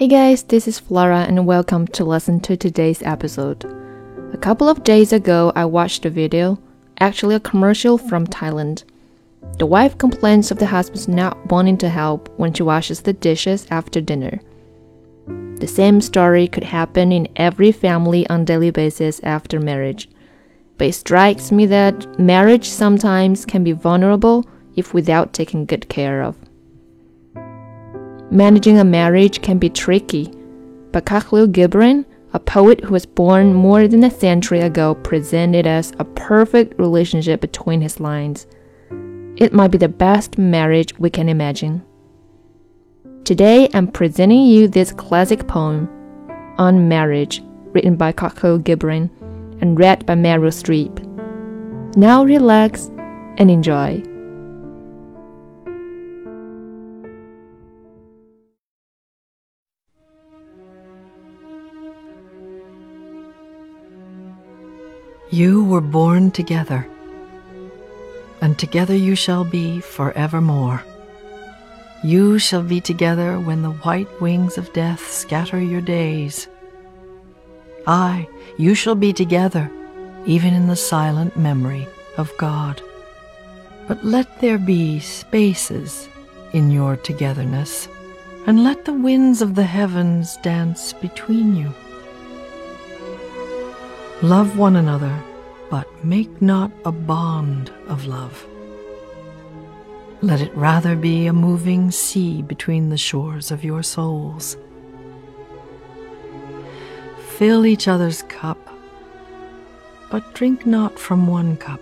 Hey 0.00 0.08
guys, 0.08 0.44
this 0.44 0.66
is 0.66 0.78
Flora 0.78 1.26
and 1.28 1.46
welcome 1.46 1.86
to 1.88 2.06
listen 2.06 2.40
to 2.40 2.56
today's 2.56 3.02
episode. 3.02 3.66
A 4.32 4.38
couple 4.38 4.66
of 4.66 4.82
days 4.82 5.12
ago, 5.12 5.52
I 5.54 5.66
watched 5.66 6.06
a 6.06 6.08
video, 6.08 6.58
actually 7.00 7.34
a 7.34 7.40
commercial 7.40 7.98
from 7.98 8.26
Thailand. 8.26 8.84
The 9.58 9.66
wife 9.66 9.98
complains 9.98 10.50
of 10.50 10.58
the 10.58 10.64
husband's 10.64 11.06
not 11.06 11.36
wanting 11.50 11.76
to 11.76 11.90
help 11.90 12.30
when 12.38 12.54
she 12.54 12.62
washes 12.62 13.02
the 13.02 13.12
dishes 13.12 13.66
after 13.70 14.00
dinner. 14.00 14.40
The 15.26 15.68
same 15.68 16.00
story 16.00 16.48
could 16.48 16.64
happen 16.64 17.12
in 17.12 17.28
every 17.36 17.70
family 17.70 18.26
on 18.30 18.46
daily 18.46 18.70
basis 18.70 19.20
after 19.22 19.60
marriage. 19.60 20.08
But 20.78 20.86
it 20.86 20.92
strikes 20.94 21.52
me 21.52 21.66
that 21.66 22.18
marriage 22.18 22.70
sometimes 22.70 23.44
can 23.44 23.62
be 23.62 23.72
vulnerable 23.72 24.46
if 24.76 24.94
without 24.94 25.34
taking 25.34 25.66
good 25.66 25.90
care 25.90 26.22
of. 26.22 26.38
Managing 28.32 28.78
a 28.78 28.84
marriage 28.84 29.42
can 29.42 29.58
be 29.58 29.68
tricky, 29.68 30.32
but 30.92 31.04
Khalil 31.04 31.48
Gibran, 31.48 32.04
a 32.32 32.38
poet 32.38 32.80
who 32.84 32.92
was 32.92 33.04
born 33.04 33.52
more 33.52 33.88
than 33.88 34.04
a 34.04 34.10
century 34.10 34.60
ago, 34.60 34.94
presented 34.94 35.66
us 35.66 35.92
a 35.98 36.04
perfect 36.04 36.78
relationship 36.78 37.40
between 37.40 37.80
his 37.80 37.98
lines. 37.98 38.46
It 39.36 39.52
might 39.52 39.72
be 39.72 39.78
the 39.78 39.88
best 39.88 40.38
marriage 40.38 40.96
we 40.96 41.10
can 41.10 41.28
imagine. 41.28 41.82
Today 43.24 43.68
I'm 43.74 43.88
presenting 43.88 44.46
you 44.46 44.68
this 44.68 44.92
classic 44.92 45.48
poem 45.48 45.88
on 46.56 46.88
marriage, 46.88 47.42
written 47.72 47.96
by 47.96 48.12
Khalil 48.12 48.60
Gibran 48.60 49.10
and 49.60 49.76
read 49.76 50.06
by 50.06 50.14
Meryl 50.14 50.52
Streep. 50.52 51.04
Now 51.96 52.24
relax 52.24 52.90
and 53.38 53.50
enjoy. 53.50 54.04
You 65.32 65.62
were 65.62 65.80
born 65.80 66.32
together, 66.32 66.88
and 68.40 68.58
together 68.58 68.96
you 68.96 69.14
shall 69.14 69.44
be 69.44 69.78
forevermore. 69.78 70.82
You 72.02 72.40
shall 72.40 72.64
be 72.64 72.80
together 72.80 73.38
when 73.38 73.62
the 73.62 73.70
white 73.70 74.20
wings 74.20 74.58
of 74.58 74.72
death 74.72 75.08
scatter 75.08 75.60
your 75.60 75.82
days. 75.82 76.48
Aye, 77.86 78.26
you 78.58 78.74
shall 78.74 78.96
be 78.96 79.12
together, 79.12 79.70
even 80.26 80.52
in 80.52 80.66
the 80.66 80.74
silent 80.74 81.36
memory 81.36 81.86
of 82.16 82.36
God. 82.36 82.82
But 83.86 84.04
let 84.04 84.40
there 84.40 84.58
be 84.58 84.98
spaces 84.98 86.08
in 86.52 86.72
your 86.72 86.96
togetherness, 86.96 87.86
and 88.48 88.64
let 88.64 88.84
the 88.84 88.94
winds 88.94 89.42
of 89.42 89.54
the 89.54 89.62
heavens 89.62 90.38
dance 90.38 90.92
between 90.92 91.54
you. 91.54 91.72
Love 94.22 94.58
one 94.58 94.76
another, 94.76 95.18
but 95.70 95.88
make 96.04 96.42
not 96.42 96.70
a 96.84 96.92
bond 96.92 97.72
of 97.88 98.04
love. 98.04 98.46
Let 100.20 100.42
it 100.42 100.54
rather 100.54 100.94
be 100.94 101.26
a 101.26 101.32
moving 101.32 101.90
sea 101.90 102.42
between 102.42 102.90
the 102.90 102.98
shores 102.98 103.50
of 103.50 103.64
your 103.64 103.82
souls. 103.82 104.58
Fill 107.38 107.64
each 107.64 107.88
other's 107.88 108.20
cup, 108.24 108.58
but 110.10 110.34
drink 110.34 110.66
not 110.66 110.98
from 110.98 111.26
one 111.26 111.56
cup. 111.56 111.80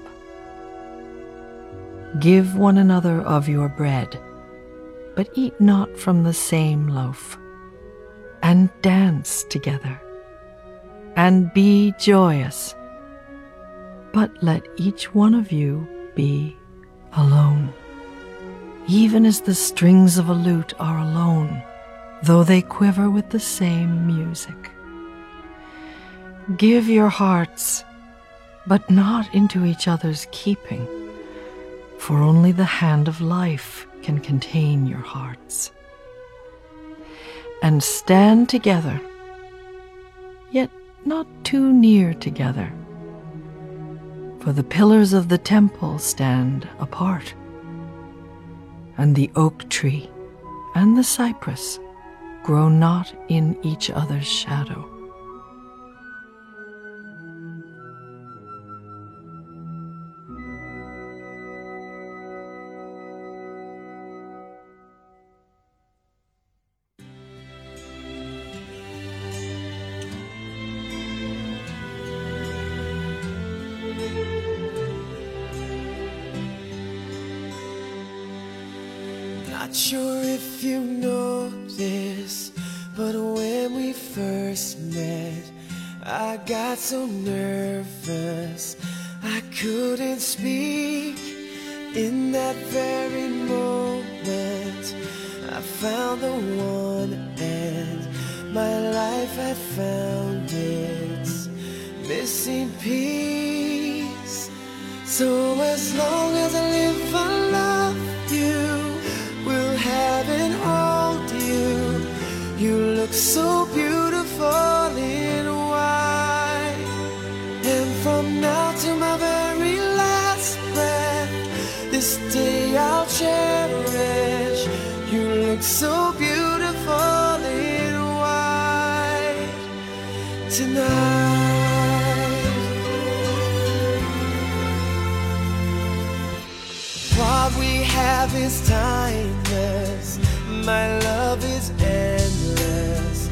Give 2.20 2.56
one 2.56 2.78
another 2.78 3.20
of 3.22 3.48
your 3.48 3.68
bread, 3.68 4.16
but 5.16 5.28
eat 5.34 5.60
not 5.60 5.98
from 5.98 6.22
the 6.22 6.32
same 6.32 6.86
loaf. 6.86 7.36
And 8.44 8.70
dance 8.80 9.42
together 9.50 10.00
and 11.18 11.52
be 11.52 11.92
joyous. 11.98 12.76
But 14.12 14.30
let 14.40 14.62
each 14.76 15.12
one 15.12 15.34
of 15.34 15.50
you 15.50 15.86
be 16.14 16.56
alone, 17.12 17.72
even 18.86 19.26
as 19.26 19.40
the 19.40 19.54
strings 19.54 20.16
of 20.16 20.28
a 20.28 20.32
lute 20.32 20.74
are 20.78 21.00
alone, 21.00 21.60
though 22.22 22.44
they 22.44 22.62
quiver 22.62 23.10
with 23.10 23.30
the 23.30 23.40
same 23.40 24.06
music. 24.06 24.70
Give 26.56 26.88
your 26.88 27.08
hearts, 27.08 27.84
but 28.68 28.88
not 28.88 29.34
into 29.34 29.64
each 29.64 29.88
other's 29.88 30.28
keeping, 30.30 30.86
for 31.98 32.18
only 32.18 32.52
the 32.52 32.64
hand 32.64 33.08
of 33.08 33.20
life 33.20 33.88
can 34.02 34.20
contain 34.20 34.86
your 34.86 35.00
hearts. 35.00 35.72
And 37.60 37.82
stand 37.82 38.48
together, 38.48 39.00
yet 40.52 40.70
not 41.04 41.26
too 41.44 41.72
near 41.72 42.14
together. 42.14 42.72
For 44.40 44.52
the 44.52 44.64
pillars 44.64 45.12
of 45.12 45.28
the 45.28 45.38
temple 45.38 45.98
stand 45.98 46.68
apart, 46.78 47.34
and 48.96 49.14
the 49.14 49.30
oak 49.36 49.68
tree 49.68 50.10
and 50.74 50.96
the 50.96 51.04
cypress 51.04 51.78
grow 52.42 52.68
not 52.68 53.12
in 53.28 53.58
each 53.62 53.90
other's 53.90 54.26
shadow. 54.26 54.97
Not 79.68 79.76
sure 79.76 80.22
if 80.22 80.64
you 80.64 80.80
know 80.80 81.50
this, 81.76 82.52
but 82.96 83.14
when 83.14 83.74
we 83.76 83.92
first 83.92 84.80
met, 84.80 85.44
I 86.02 86.38
got 86.46 86.78
so 86.78 87.04
nervous 87.04 88.76
I 89.22 89.42
couldn't 89.60 90.20
speak. 90.20 91.18
In 91.94 92.32
that 92.32 92.56
very 92.72 93.28
moment, 93.28 94.94
I 95.52 95.60
found 95.60 96.22
the 96.22 96.32
one, 96.32 97.12
and 97.38 98.08
my 98.54 98.90
life 98.90 99.36
had 99.36 99.56
found 99.76 100.50
its 100.50 101.50
missing 102.08 102.70
piece. 102.80 104.48
So 105.04 105.60
as 105.60 105.94
long 105.94 106.34
as 106.36 106.54
I 106.54 106.67
is 138.38 138.68
timeless. 138.68 140.18
My 140.64 140.98
love 141.00 141.44
is 141.44 141.70
endless. 141.80 143.28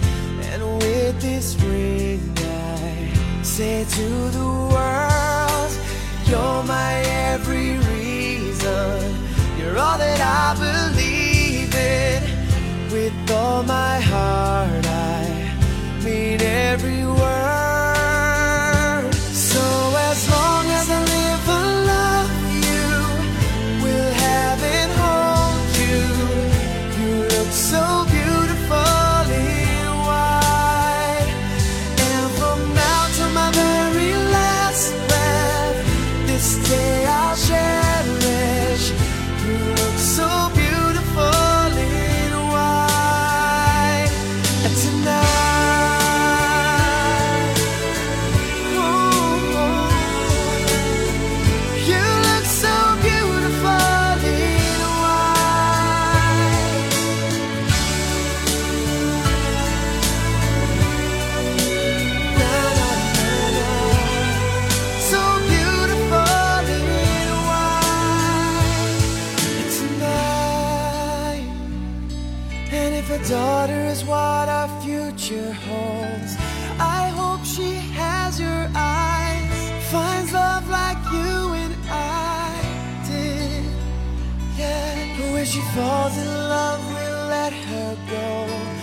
And 0.50 0.62
with 0.82 1.20
this 1.20 1.56
ring, 1.62 2.20
I 2.38 3.42
say 3.42 3.84
to 3.84 4.08
the 4.36 4.50
world, 4.74 5.72
You're 6.28 6.62
my 6.64 6.94
every 7.32 7.78
reason. 7.92 9.02
You're 9.58 9.78
all 9.78 9.98
that 9.98 10.20
I 10.20 10.46
believe 10.66 11.74
in. 11.74 12.22
With 12.92 13.30
all 13.30 13.62
my 13.62 14.00
a 73.16 73.28
daughter 73.28 73.84
is 73.86 74.04
what 74.04 74.48
our 74.48 74.68
future 74.82 75.52
holds, 75.52 76.36
I 76.78 77.08
hope 77.18 77.44
she 77.44 77.74
has 78.00 78.38
your 78.38 78.68
eyes, 78.74 79.90
finds 79.90 80.32
love 80.32 80.68
like 80.68 80.98
you 81.12 81.54
and 81.62 81.74
I 81.88 82.52
did. 83.08 83.64
Yeah, 84.58 85.16
but 85.16 85.32
when 85.32 85.46
she 85.46 85.60
falls 85.74 86.16
in 86.18 86.26
love, 86.26 86.80
we'll 86.92 87.26
let 87.36 87.52
her 87.52 87.96
go. 88.10 88.75